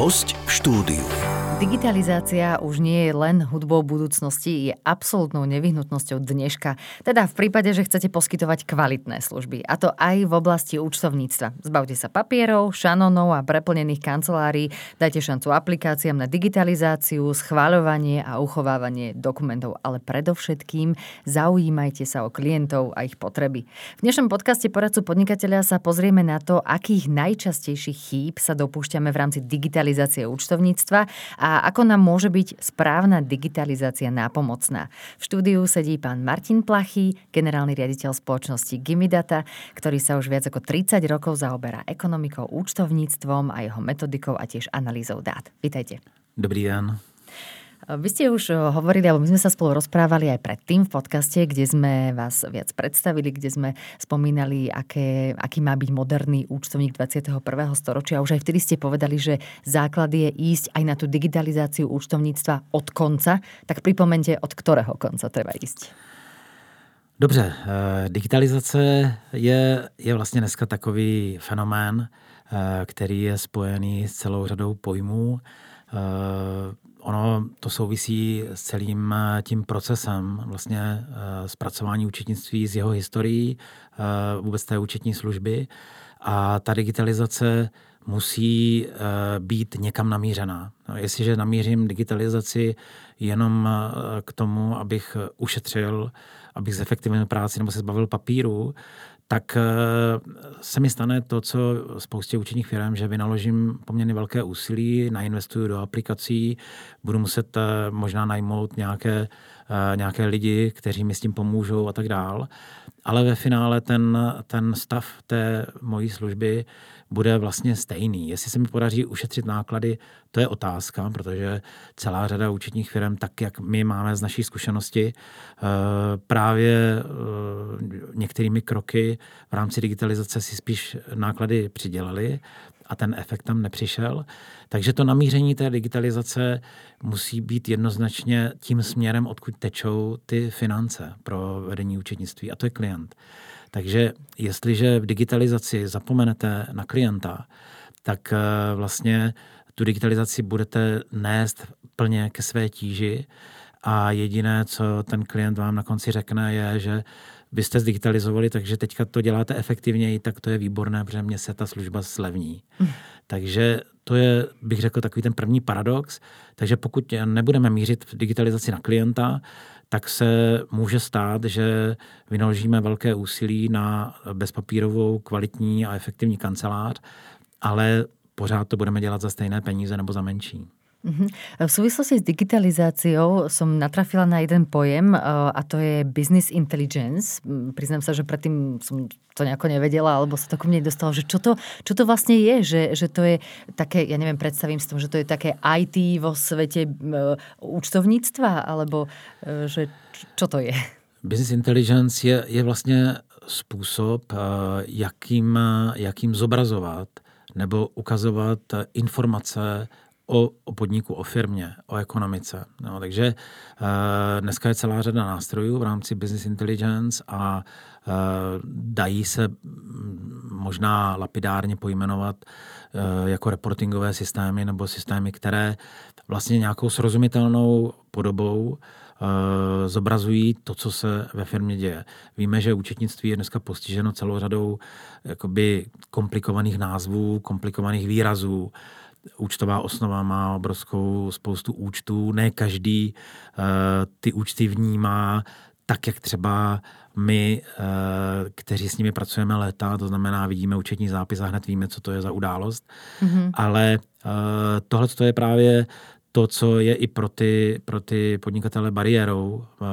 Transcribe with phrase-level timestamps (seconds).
[0.00, 1.29] Host v štúdiu.
[1.60, 6.80] Digitalizácia už nie je len hudbou budúcnosti, je absolútnou nevyhnutnosťou dneška.
[7.04, 9.68] Teda v prípade, že chcete poskytovať kvalitné služby.
[9.68, 11.60] A to aj v oblasti účtovníctva.
[11.60, 19.12] Zbavte sa papierov, šanonov a preplnených kancelárií, dajte šancu aplikáciám na digitalizáciu, schváľovanie a uchovávanie
[19.12, 19.76] dokumentov.
[19.84, 20.96] Ale predovšetkým
[21.28, 23.68] zaujímajte sa o klientov a ich potreby.
[24.00, 29.20] V dnešnom podcaste poradcu podnikateľa sa pozrieme na to, akých najčastejších chýb sa dopúšťame v
[29.20, 31.04] rámci digitalizácie účtovníctva
[31.36, 34.86] a a ako nám môže byť správna digitalizácia nápomocná.
[35.18, 39.42] V štúdiu sedí pán Martin Plachy, generálny riaditeľ spoločnosti Gimidata,
[39.74, 44.70] ktorý sa už viac ako 30 rokov zaoberá ekonomikou, účtovníctvom a jeho metodikou a tiež
[44.70, 45.50] analýzou dát.
[45.58, 45.98] Vítajte.
[46.38, 46.94] Dobrý den.
[47.88, 51.48] Vy ste už eh, hovorili, alebo my sme sa spolu rozprávali aj predtým v podcaste,
[51.48, 57.40] kde sme vás viac predstavili, kde sme spomínali, aké, aký má byť moderný účtovník 21.
[57.72, 58.20] storočia.
[58.20, 62.86] Už aj vtedy ste povedali, že základ je ísť aj na tú digitalizáciu účtovníctva od
[62.92, 63.40] konca.
[63.64, 65.88] Tak pripomente, od ktorého konca treba ísť.
[67.20, 74.46] Dobře, eh, digitalizace je, je vlastně dneska takový fenomén, eh, který je spojený s celou
[74.46, 75.40] řadou pojmů
[77.00, 83.58] ono to souvisí s celým eh, tím procesem vlastně eh, zpracování účetnictví z jeho historií,
[83.58, 83.96] eh,
[84.40, 85.68] vůbec té účetní služby.
[86.20, 87.70] A ta digitalizace
[88.06, 88.86] musí
[89.38, 90.72] být někam namířená.
[90.88, 92.74] No, jestliže namířím digitalizaci
[93.20, 93.68] jenom
[94.24, 96.12] k tomu, abych ušetřil,
[96.54, 98.74] abych zefektivnil práci nebo se zbavil papíru,
[99.32, 99.62] tak eh,
[100.60, 101.58] se mi stane to, co
[101.98, 106.56] spoustě učených firm, že vynaložím poměrně velké úsilí, nainvestuju do aplikací,
[107.04, 109.28] budu muset eh, možná najmout nějaké,
[109.96, 112.48] nějaké lidi, kteří mi s tím pomůžou a tak dál.
[113.04, 116.64] Ale ve finále ten, ten stav té mojí služby
[117.10, 118.28] bude vlastně stejný.
[118.28, 119.98] Jestli se mi podaří ušetřit náklady,
[120.30, 121.62] to je otázka, protože
[121.96, 125.62] celá řada účetních firm, tak jak my máme z naší zkušenosti, eh,
[126.26, 127.04] právě eh,
[128.14, 129.18] některými kroky
[129.50, 132.40] v rámci digitalizace si spíš náklady přidělali
[132.90, 134.26] a ten efekt tam nepřišel.
[134.68, 136.60] Takže to namíření té digitalizace
[137.02, 142.70] musí být jednoznačně tím směrem, odkud tečou ty finance pro vedení účetnictví, a to je
[142.70, 143.14] klient.
[143.70, 147.46] Takže jestliže v digitalizaci zapomenete na klienta,
[148.02, 149.34] tak eh, vlastně
[149.74, 153.26] tu digitalizaci budete nést plně ke své tíži
[153.82, 157.04] a jediné, co ten klient vám na konci řekne, je, že
[157.52, 161.54] vy jste zdigitalizovali, takže teďka to děláte efektivněji, tak to je výborné, protože mě se
[161.54, 162.62] ta služba slevní.
[162.78, 162.88] Hmm.
[163.26, 166.20] Takže to je, bych řekl, takový ten první paradox.
[166.54, 169.40] Takže pokud nebudeme mířit v digitalizaci na klienta,
[169.88, 171.96] tak se může stát, že
[172.30, 177.00] vynaložíme velké úsilí na bezpapírovou, kvalitní a efektivní kancelář,
[177.60, 180.66] ale pořád to budeme dělat za stejné peníze nebo za menší.
[181.00, 181.26] Mhm.
[181.64, 187.40] V súvislosti s digitalizáciou som natrafila na jeden pojem eh, a to je business intelligence.
[187.72, 191.24] Priznám sa, že predtým som to nejako nevedela, alebo sa to ku mne dostalo, že
[191.24, 191.56] čo to,
[191.88, 193.36] čo to vlastne je, že, že to je
[193.72, 198.68] také, ja neviem, predstavím si to, že to je také IT vo svete uh, účtovníctva,
[198.68, 199.08] alebo
[199.46, 199.88] že
[200.36, 200.74] čo to je?
[201.24, 204.32] Business intelligence je, je vlastně způsob,
[204.86, 205.58] jakým,
[205.94, 207.08] jakým zobrazovat
[207.54, 208.58] nebo ukazovat
[208.94, 209.88] informace
[210.30, 212.64] o, o podniku, o firmě, o ekonomice.
[212.80, 213.34] No, takže
[213.80, 213.86] uh,
[214.40, 217.64] dneska je celá řada nástrojů v rámci business intelligence a
[218.06, 218.12] uh,
[218.74, 219.48] dají se
[220.50, 225.76] možná lapidárně pojmenovat uh, jako reportingové systémy nebo systémy, které
[226.28, 228.78] vlastně nějakou srozumitelnou podobou
[229.86, 232.04] zobrazují to, co se ve firmě děje.
[232.36, 234.78] Víme, že účetnictví je dneska postiženo celou řadou
[235.24, 238.72] jakoby komplikovaných názvů, komplikovaných výrazů,
[239.36, 243.64] účtová osnova má obrovskou spoustu účtů, ne každý uh,
[244.20, 245.44] ty účty vnímá
[245.86, 246.80] tak, jak třeba
[247.16, 247.84] my, uh,
[248.54, 252.12] kteří s nimi pracujeme léta, to znamená, vidíme účetní zápis a hned víme, co to
[252.12, 252.84] je za událost.
[253.22, 253.50] Mm-hmm.
[253.54, 254.30] Ale uh,
[254.88, 255.86] tohle to je právě
[256.32, 259.88] to, co je i pro ty, pro ty podnikatele bariérou uh,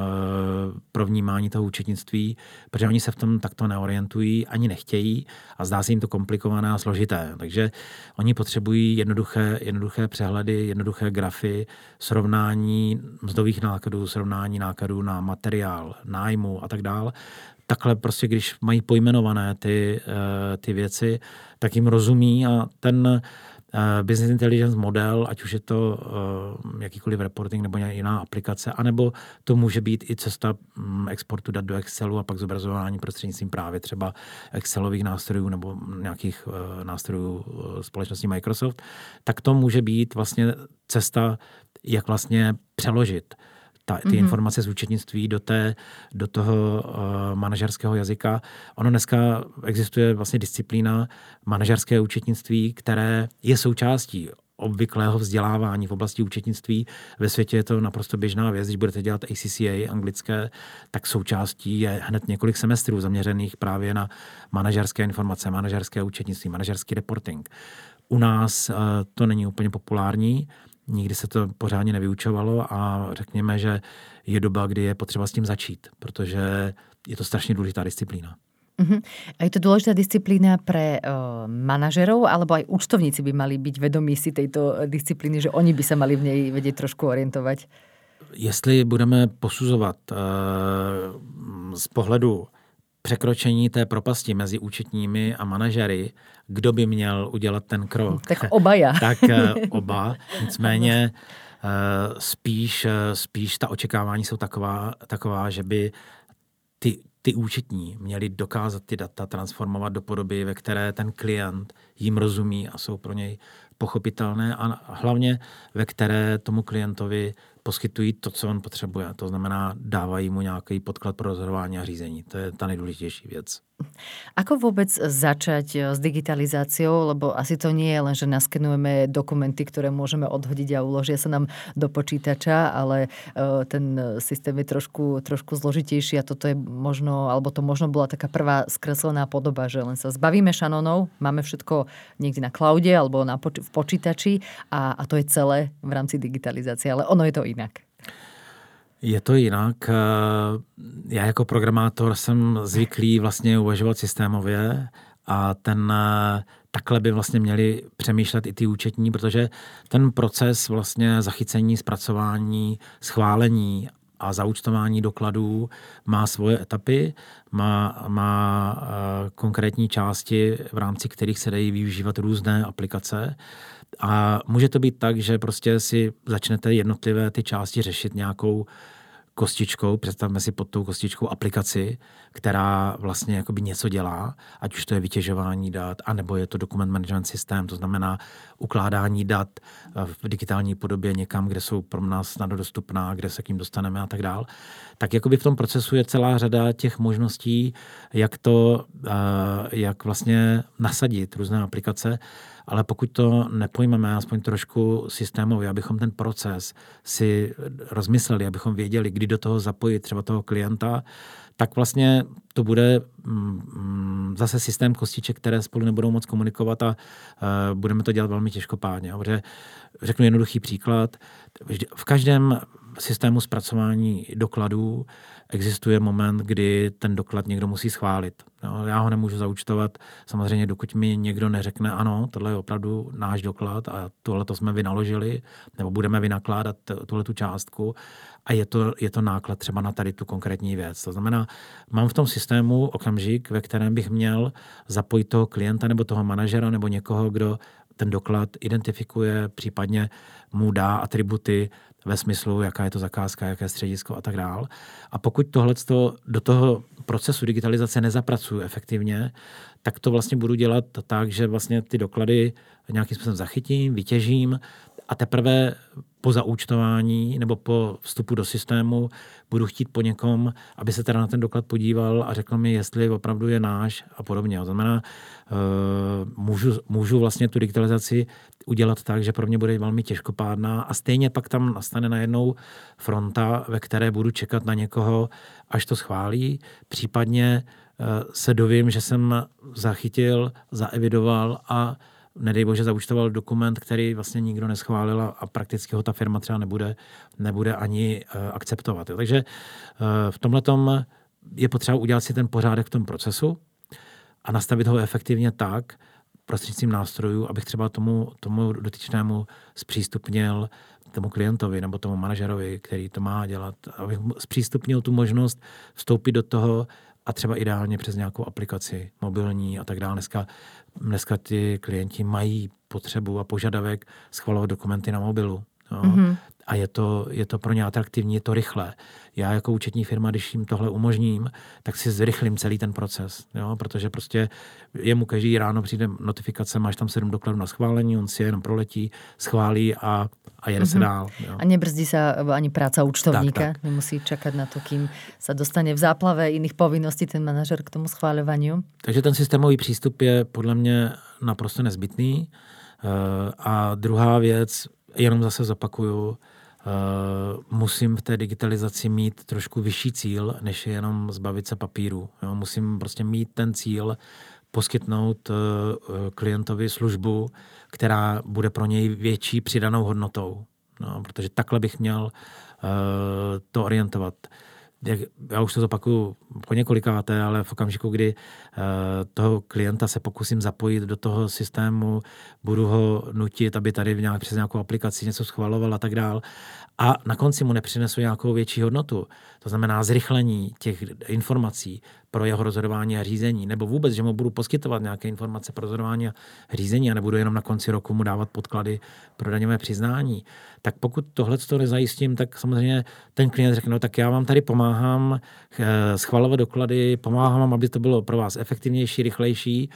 [0.92, 2.36] pro vnímání toho účetnictví,
[2.70, 5.26] protože oni se v tom takto neorientují, ani nechtějí
[5.58, 7.34] a zdá se jim to komplikované a složité.
[7.38, 7.70] Takže
[8.18, 11.66] oni potřebují jednoduché, jednoduché přehledy, jednoduché grafy,
[11.98, 17.12] srovnání mzdových nákladů, srovnání nákladů na materiál, nájmu a tak dále.
[17.66, 21.20] Takhle prostě, když mají pojmenované ty, uh, ty věci,
[21.58, 23.22] tak jim rozumí a ten
[24.02, 29.12] business intelligence model, ať už je to uh, jakýkoliv reporting nebo jiná aplikace, anebo
[29.44, 33.80] to může být i cesta um, exportu dat do Excelu a pak zobrazování prostřednictvím právě
[33.80, 34.14] třeba
[34.52, 36.54] Excelových nástrojů nebo nějakých uh,
[36.84, 37.44] nástrojů
[37.80, 38.82] společnosti Microsoft,
[39.24, 40.54] tak to může být vlastně
[40.88, 41.38] cesta,
[41.84, 43.34] jak vlastně přeložit
[43.88, 44.18] ta, ty mm-hmm.
[44.18, 45.74] informace z účetnictví do, té,
[46.14, 48.42] do toho uh, manažerského jazyka.
[48.76, 51.08] Ono dneska existuje vlastně disciplína
[51.46, 56.86] manažerské účetnictví, které je součástí obvyklého vzdělávání v oblasti účetnictví.
[57.18, 58.66] Ve světě je to naprosto běžná věc.
[58.66, 60.50] Když budete dělat ACCA anglické,
[60.90, 64.08] tak součástí je hned několik semestrů zaměřených právě na
[64.52, 67.48] manažerské informace, manažerské účetnictví, manažerský reporting.
[68.08, 68.76] U nás uh,
[69.14, 70.48] to není úplně populární,
[70.88, 73.80] nikdy se to pořádně nevyučovalo a řekněme, že
[74.26, 76.74] je doba, kdy je potřeba s tím začít, protože
[77.08, 78.36] je to strašně důležitá disciplína.
[78.78, 79.02] Uh-huh.
[79.38, 84.14] A je to dôležitá disciplína pre uh, manažerov, alebo aj účtovníci by mali byť vedomí
[84.14, 87.66] si tejto disciplíny, že oni by sa mali v nej vedieť trošku orientovať?
[88.38, 90.16] Jestli budeme posuzovat uh,
[91.74, 92.46] z pohledu
[93.02, 96.12] překročení té propasti mezi účetními a manažery,
[96.46, 98.26] kdo by měl udělat ten krok.
[98.26, 98.92] Tak oba já.
[99.00, 100.16] tak eh, oba.
[100.40, 105.92] Nicméně eh, spíš, eh, spíš ta očekávání jsou taková, taková že by
[106.78, 112.16] ty, ty účetní měli dokázat ty data transformovat do podoby, ve které ten klient jim
[112.16, 113.38] rozumí a jsou pro něj
[113.78, 115.38] pochopitelné a hlavně
[115.74, 117.34] ve které tomu klientovi
[117.68, 119.14] poskytují to, co on potřebuje.
[119.16, 122.22] To znamená, dávají mu nějaký podklad pro rozhodování a řízení.
[122.22, 123.60] To je ta nejdůležitější věc.
[124.38, 129.66] Ako vôbec začať eh, s digitalizáciou, lebo asi to nie je len, že naskenujeme dokumenty,
[129.66, 135.24] ktoré môžeme odhodiť a uložia sa nám do počítača, ale eh, ten systém je trošku,
[135.24, 139.82] trošku zložitejší a toto je možno, alebo to možno bola taká prvá skreslená podoba, že
[139.82, 141.88] len sa zbavíme šanonov, máme všetko
[142.22, 144.32] niekde na cloude alebo na poč- v počítači
[144.70, 147.87] a, a to je celé v rámci digitalizácie, ale ono je to inak.
[149.02, 149.76] Je to jinak.
[149.88, 149.92] Eh,
[151.08, 154.88] já jako programátor jsem zvyklý vlastně uvažovat systémově
[155.26, 159.48] a ten eh, takhle by vlastně měli přemýšlet i ty účetní, protože
[159.88, 163.88] ten proces vlastně zachycení, zpracování, schválení
[164.20, 165.70] a zaúčtování dokladů
[166.06, 167.14] má svoje etapy,
[167.50, 173.36] má, má eh, konkrétní části, v rámci kterých se dají využívat různé aplikace.
[174.00, 178.66] A může to být tak, že prostě si začnete jednotlivé ty části řešit nějakou
[179.34, 181.98] kostičkou, představme si pod tou kostičkou aplikaci,
[182.38, 186.90] která vlastně jakoby něco dělá, ať už to je vytěžování dat, anebo je to dokument
[186.90, 188.18] management systém, to znamená
[188.58, 193.42] ukládání dat eh, v digitální podobě někam, kde jsou pro nás snadno dostupná, kde se
[193.42, 194.46] k ním dostaneme a tak dál.
[194.98, 197.74] Tak jakoby v tom procesu je celá řada těch možností,
[198.12, 199.10] jak to, eh,
[199.72, 202.18] jak vlastně nasadit různé aplikace,
[202.66, 206.74] ale pokud to nepojmeme aspoň trošku systémově, abychom ten proces
[207.04, 207.54] si
[207.90, 211.02] rozmysleli, abychom věděli, kdy do toho zapojit třeba toho klienta,
[211.58, 217.78] tak vlastně to bude mm, zase systém kostiček, které spolu nebudou moc komunikovat a uh,
[217.78, 219.12] budeme to dělat velmi těžkopádně.
[220.02, 221.16] Řeknu jednoduchý příklad.
[221.94, 222.60] V každém
[222.98, 225.06] systému zpracování dokladů
[225.50, 228.42] existuje moment, kdy ten doklad někdo musí schválit.
[228.86, 233.88] Já ho nemůžu zaučtovat, samozřejmě dokud mi někdo neřekne, ano, tohle je opravdu náš doklad
[233.88, 235.42] a tohle to jsme vynaložili,
[235.78, 237.94] nebo budeme vynakládat tuhle tu částku
[238.46, 241.04] a je to, je to náklad třeba na tady tu konkrétní věc.
[241.04, 241.46] To znamená,
[241.90, 244.52] mám v tom systému okamžik, ve kterém bych měl
[244.88, 247.58] zapojit toho klienta nebo toho manažera nebo někoho, kdo
[247.96, 250.10] ten doklad identifikuje, případně
[250.52, 251.70] mu dá atributy
[252.08, 254.68] ve smyslu, jaká je to zakázka, jaké středisko a tak dál.
[255.12, 255.74] A pokud tohle
[256.26, 259.32] do toho procesu digitalizace nezapracuju efektivně,
[259.82, 262.52] tak to vlastně budu dělat tak, že vlastně ty doklady
[262.92, 264.60] nějakým způsobem zachytím, vytěžím
[265.08, 265.74] a teprve
[266.20, 269.08] po zaúčtování nebo po vstupu do systému
[269.50, 273.10] budu chtít po někom, aby se teda na ten doklad podíval a řekl mi, jestli
[273.10, 274.58] opravdu je náš a podobně.
[274.58, 275.50] To znamená, eh,
[276.36, 278.26] můžu, můžu vlastně tu digitalizaci
[278.66, 282.54] udělat tak, že pro mě bude velmi těžkopádná a stejně pak tam nastane najednou
[282.98, 285.28] fronta, ve které budu čekat na někoho,
[285.70, 291.96] až to schválí, případně eh, se dovím, že jsem zachytil, zaevidoval a
[292.38, 296.96] nedej bože, zaučtoval dokument, který vlastně nikdo neschválil a prakticky ho ta firma třeba nebude,
[297.38, 299.10] nebude ani uh, akceptovat.
[299.10, 299.16] Jo.
[299.16, 301.06] Takže uh, v tomhle
[301.54, 303.58] je potřeba udělat si ten pořádek v tom procesu
[304.44, 305.92] a nastavit ho efektivně tak,
[306.46, 310.68] prostřednictvím nástrojů, abych třeba tomu, tomu dotyčnému zpřístupnil
[311.10, 315.62] tomu klientovi nebo tomu manažerovi, který to má dělat, abych zpřístupnil tu možnost
[315.94, 316.86] vstoupit do toho
[317.28, 320.14] a třeba ideálně přes nějakou aplikaci mobilní a tak dále.
[320.14, 320.46] Dneska,
[320.96, 325.64] dneska ty klienti mají potřebu a požadavek schvalovat dokumenty na mobilu.
[325.92, 326.02] Jo.
[326.02, 326.36] Mm-hmm
[326.68, 328.94] a je to, je to pro ně atraktivní, je to rychlé.
[329.36, 331.50] Já jako účetní firma, když jim tohle umožním,
[331.82, 333.76] tak si zrychlím celý ten proces, jo?
[333.76, 334.48] protože prostě
[334.94, 339.10] jemu každý ráno přijde notifikace, máš tam sedm dokladů na schválení, on si jenom proletí,
[339.38, 340.88] schválí a, a jede mm-hmm.
[340.88, 341.06] se mhm.
[341.06, 341.26] dál.
[341.46, 341.56] Jo?
[341.58, 343.84] A nebrzdí se ani práca účtovníka, tak, tak.
[343.84, 345.08] nemusí čekat na to, kým
[345.38, 348.72] se dostane v záplave jiných povinností ten manažer k tomu schválování.
[349.02, 352.48] Takže ten systémový přístup je podle mě naprosto nezbytný.
[353.04, 353.10] Uh,
[353.58, 356.36] a druhá věc, jenom zase zopakuju, Uh,
[357.70, 362.28] musím v té digitalizaci mít trošku vyšší cíl, než je jenom zbavit se papíru.
[362.42, 364.18] Jo, musím prostě mít ten cíl
[364.70, 365.56] poskytnout uh,
[366.34, 367.48] klientovi službu,
[367.90, 370.64] která bude pro něj větší přidanou hodnotou.
[371.00, 372.30] No, protože takhle bych měl
[373.70, 374.34] to orientovat
[375.04, 375.18] jak,
[375.50, 376.36] já už to zopakuju
[376.66, 378.82] po několikáté, ale v okamžiku, kdy uh,
[379.34, 382.22] toho klienta se pokusím zapojit do toho systému,
[382.64, 386.42] budu ho nutit, aby tady v nějak, přes nějakou aplikaci něco schvaloval a tak dál,
[386.98, 389.26] a na konci mu nepřinesu nějakou větší hodnotu,
[389.58, 394.50] to znamená zrychlení těch informací pro jeho rozhodování a řízení, nebo vůbec, že mu budu
[394.50, 396.32] poskytovat nějaké informace pro rozhodování a
[396.72, 399.00] řízení a nebudu jenom na konci roku mu dávat podklady
[399.36, 400.44] pro daňové přiznání,
[400.82, 403.04] tak pokud tohle to nezajistím, tak samozřejmě
[403.34, 405.40] ten klient řekne, no tak já vám tady pomáhám
[405.78, 409.90] eh, schvalovat doklady, pomáhám vám, aby to bylo pro vás efektivnější, rychlejší,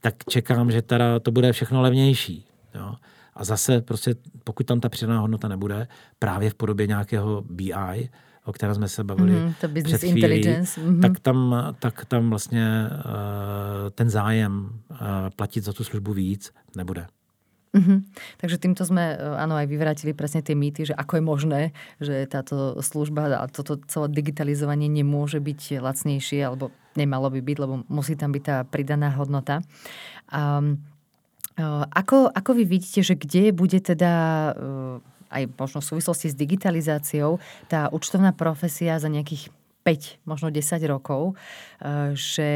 [0.00, 2.44] tak čekám, že teda to bude všechno levnější.
[2.74, 2.94] Jo.
[3.34, 4.14] A zase prostě,
[4.44, 5.88] pokud tam ta přidaná hodnota nebude,
[6.18, 8.08] právě v podobě nějakého BI,
[8.46, 10.80] o kterém jsme se bavili mm, to business před chvílí, intelligence.
[10.80, 11.00] Mm-hmm.
[11.00, 11.38] tak, tam,
[11.78, 14.96] tak tam vlastně uh, ten zájem uh,
[15.36, 17.06] platit za tu službu víc nebude.
[17.76, 17.98] Mm-hmm.
[18.40, 21.60] Takže týmto sme áno, aj vyvrátili presne tie mýty, že ako je možné,
[22.00, 27.84] že táto služba a toto celé digitalizovanie nemôže byť lacnejšie, alebo nemalo by byť, lebo
[27.92, 29.60] musí tam byť tá pridaná hodnota.
[30.32, 30.80] Um,
[31.92, 34.12] ako, ako vy vidíte, že kde bude teda
[35.36, 37.36] aj možno v súvislosti s digitalizáciou
[37.68, 39.52] tá účtovná profesia za nejakých
[39.86, 41.38] 5, možno 10 rokov,
[42.18, 42.50] že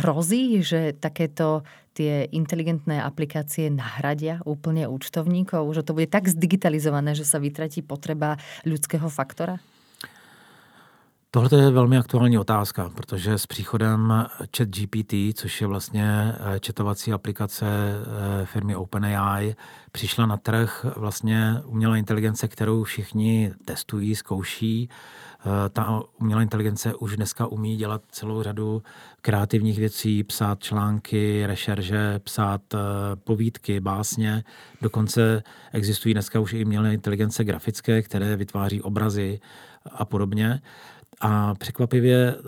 [0.00, 1.60] hrozí, že takéto
[1.92, 8.40] tie inteligentné aplikácie nahradia úplne účtovníkov, že to bude tak zdigitalizované, že sa vytratí potreba
[8.64, 9.60] ľudského faktora?
[11.30, 17.12] Tohle je velmi aktuální otázka, protože s příchodem chat GPT, což je vlastně eh, četovací
[17.12, 19.56] aplikace eh, firmy OpenAI,
[19.92, 24.88] přišla na trh vlastně umělá inteligence, kterou všichni testují, zkouší.
[24.88, 28.82] Eh, ta umělá inteligence už dneska umí dělat celou řadu
[29.20, 32.60] kreativních věcí, psát články, rešerže, psát
[33.24, 34.44] povídky, básně.
[34.82, 35.42] Dokonce
[35.72, 39.40] existují dneska už i umělé inteligence grafické, které vytváří obrazy
[39.92, 40.60] a podobně.
[41.20, 42.44] A překvapivě eh,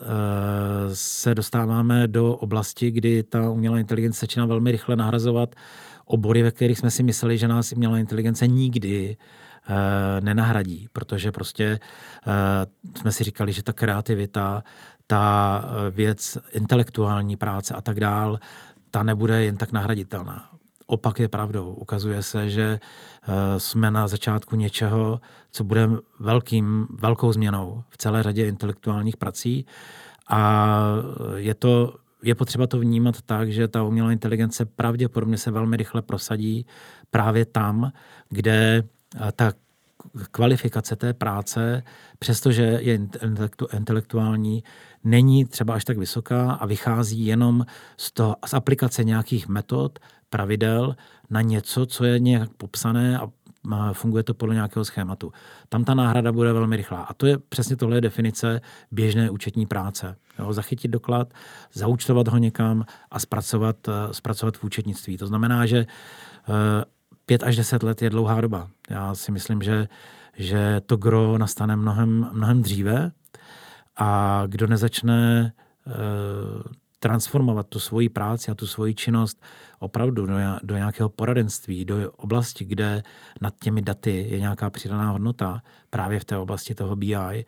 [0.92, 5.54] se dostáváme do oblasti, kdy ta umělá inteligence začíná velmi rychle nahrazovat
[6.04, 9.16] obory, ve kterých jsme si mysleli, že nás umělá inteligence nikdy
[9.68, 11.64] eh, nenahradí, protože prostě
[12.26, 14.62] eh, jsme si říkali, že ta kreativita,
[15.06, 18.38] ta věc intelektuální práce a tak dál,
[18.90, 20.59] ta nebude jen tak nahraditelná.
[20.90, 21.72] Opak je pravdou.
[21.72, 25.20] Ukazuje se, že eh, jsme na začátku něčeho,
[25.50, 29.66] co bude velkým, velkou změnou v celé řadě intelektuálních prací.
[30.28, 30.76] A
[31.36, 36.02] je to je potřeba to vnímat tak, že ta umělá inteligence pravděpodobně se velmi rychle
[36.02, 36.66] prosadí
[37.10, 37.92] právě tam,
[38.28, 39.52] kde eh, ta
[40.30, 41.82] kvalifikace té práce,
[42.18, 43.00] přestože je
[43.76, 44.64] intelektuální,
[45.04, 47.66] není třeba až tak vysoká a vychází jenom
[47.96, 49.98] z, toho, z aplikace nějakých metod,
[50.30, 50.96] pravidel
[51.30, 53.28] na něco, co je nějak popsané a
[53.92, 55.32] funguje to podle nějakého schématu.
[55.68, 57.02] Tam ta náhrada bude velmi rychlá.
[57.02, 60.16] A to je přesně tohle je definice běžné účetní práce.
[60.38, 61.34] Jo, zachytit doklad,
[61.72, 65.16] zaučtovat ho někam a zpracovat, eh, zpracovat v účetnictví.
[65.16, 66.84] To znamená, že eh,
[67.30, 68.68] pět až deset let je dlouhá doba.
[68.90, 69.88] Já si myslím, že,
[70.36, 73.10] že to gro nastane mnohem, mnohem dříve
[73.96, 75.52] a kdo nezačne
[75.86, 75.92] eh,
[76.98, 79.42] transformovat tu svoji práci a tu svoji činnost
[79.78, 83.02] opravdu do, do nějakého poradenství, do oblasti, kde
[83.40, 87.44] nad těmi daty je nějaká přidaná hodnota, právě v té oblasti toho BI,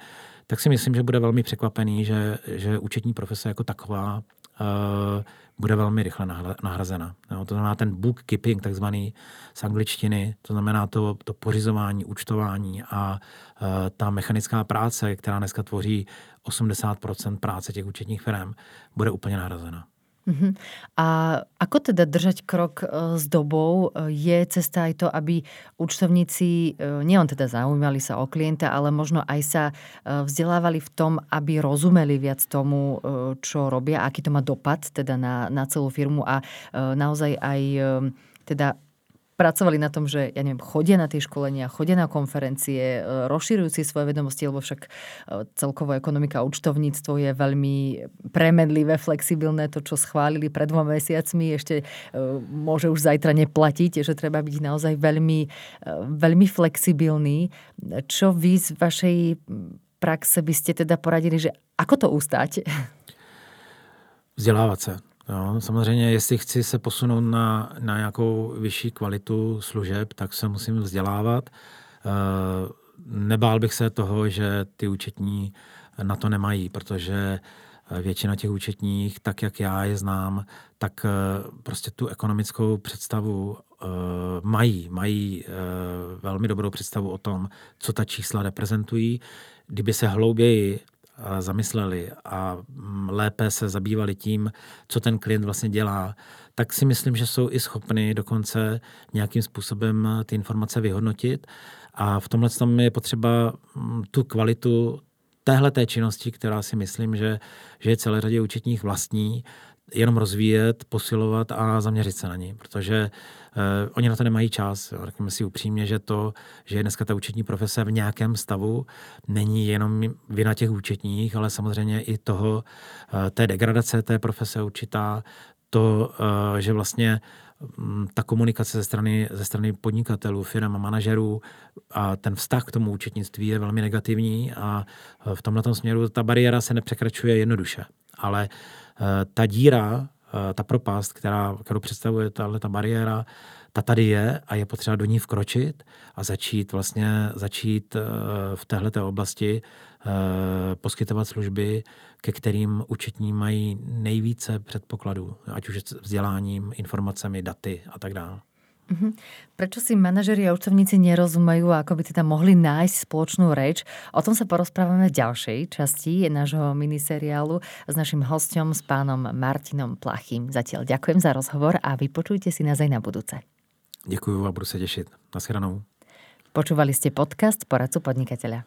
[0.46, 4.22] tak si myslím, že bude velmi překvapený, že, že účetní profese jako taková
[5.58, 6.26] bude velmi rychle
[6.62, 7.14] nahrazena.
[7.30, 9.14] No, to znamená ten bookkeeping, takzvaný
[9.54, 15.62] z angličtiny, to znamená to, to pořizování, účtování a uh, ta mechanická práce, která dneska
[15.62, 16.06] tvoří
[16.48, 18.52] 80% práce těch účetních firm,
[18.96, 19.86] bude úplně nahrazena.
[20.22, 20.54] Uh-huh.
[20.94, 21.06] A
[21.58, 23.90] ako teda držať krok e, s dobou?
[23.90, 25.42] E, je cesta aj to, aby
[25.82, 29.64] účtovníci e, nielen teda zaujímali sa o klienta, ale možno aj sa
[30.06, 32.98] vzdelávali v tom, aby rozumeli viac tomu,
[33.38, 36.42] čo robia, aký to má dopad teda na, na celú firmu a
[36.74, 37.60] naozaj aj
[38.46, 38.74] teda
[39.42, 43.74] pracovali na tom, že ja neviem, chodia na tie školenia, chodia na konferencie, e, rozširujú
[43.74, 44.88] si svoje vedomosti, lebo však e,
[45.58, 47.76] celkovo ekonomika a účtovníctvo je veľmi
[48.30, 49.66] premedlivé, flexibilné.
[49.74, 51.84] To, čo schválili pred dvoma mesiacmi, ešte e,
[52.46, 55.50] môže už zajtra neplatiť, že treba byť naozaj veľmi,
[56.22, 57.50] veľmi flexibilný.
[58.06, 59.18] Čo vy z vašej
[59.98, 62.62] praxe by ste teda poradili, že ako to ustáť?
[64.36, 65.11] Vzdělávat se.
[65.28, 70.76] Jo, samozřejmě, jestli chci se posunout na, na nějakou vyšší kvalitu služeb, tak se musím
[70.78, 71.50] vzdělávat.
[71.50, 72.72] Eh,
[73.06, 75.52] nebál bych se toho, že ty účetní
[76.02, 77.40] na to nemají, protože
[78.02, 80.44] většina těch účetních, tak jak já je znám,
[80.78, 81.08] tak eh,
[81.62, 83.86] prostě tu ekonomickou představu eh,
[84.42, 84.88] mají.
[84.88, 85.44] Mají
[86.22, 87.48] velmi dobrou představu o tom,
[87.78, 89.20] co ta čísla reprezentují.
[89.66, 90.80] Kdyby se hlouběji
[91.38, 94.52] zamysleli a mm, lépe se zabývali tím,
[94.88, 96.16] co ten klient vlastně dělá,
[96.54, 98.80] tak si myslím, že jsou i schopni dokonce
[99.14, 101.46] nějakým způsobem ty informace vyhodnotit.
[101.94, 105.00] A v tomhle tom je potřeba mm, tu kvalitu
[105.44, 107.38] téhle té činnosti, která si myslím, že,
[107.78, 109.44] že je celé řadě účetních vlastní,
[109.94, 113.10] jenom rozvíjet, posilovat a zaměřit se na ní, protože
[113.56, 114.94] uh, oni na to nemají čas.
[115.04, 116.34] Řekněme si upřímně, že to,
[116.64, 118.86] že je dneska ta účetní profese v nějakém stavu,
[119.28, 122.64] není jenom vina těch účetních, ale samozřejmě i toho,
[123.14, 125.24] uh, té degradace té profese určitá,
[125.70, 127.20] to, uh, že vlastně
[127.78, 131.40] um, ta komunikace ze strany, ze strany podnikatelů, firm a manažerů
[131.90, 134.86] a ten vztah k tomu účetnictví je velmi negativní a
[135.34, 137.84] v tomhle směru ta bariéra se nepřekračuje jednoduše.
[138.18, 138.81] Ale Eh,
[139.34, 140.08] ta díra,
[140.50, 143.26] eh, ta propast, která, kterou představuje tahle ta bariéra,
[143.72, 145.82] ta tady je a je potřeba do ní vkročit
[146.14, 148.00] a začít vlastně začít eh,
[148.54, 149.62] v této oblasti
[150.74, 151.84] poskytovat služby,
[152.20, 158.40] ke kterým účetní mají nejvíce předpokladů, ať už vzděláním, informacemi, daty a tak dále.
[158.90, 159.14] Uh-huh.
[159.54, 163.86] Prečo si manažeri a účtovníci nerozumejú a ako by teda mohli nájsť spoločnú reč?
[164.10, 169.94] O tom sa porozprávame v ďalšej časti nášho miniseriálu s našim hostom, s pánom Martinom
[169.96, 170.50] Plachým.
[170.50, 173.38] Zatiaľ ďakujem za rozhovor a vypočujte si nás aj na budúce.
[174.02, 175.30] Ďakujem a budu sa tešiť.
[175.30, 175.86] Naschledanou.
[176.52, 178.66] Počúvali ste podcast Poradcu podnikateľa.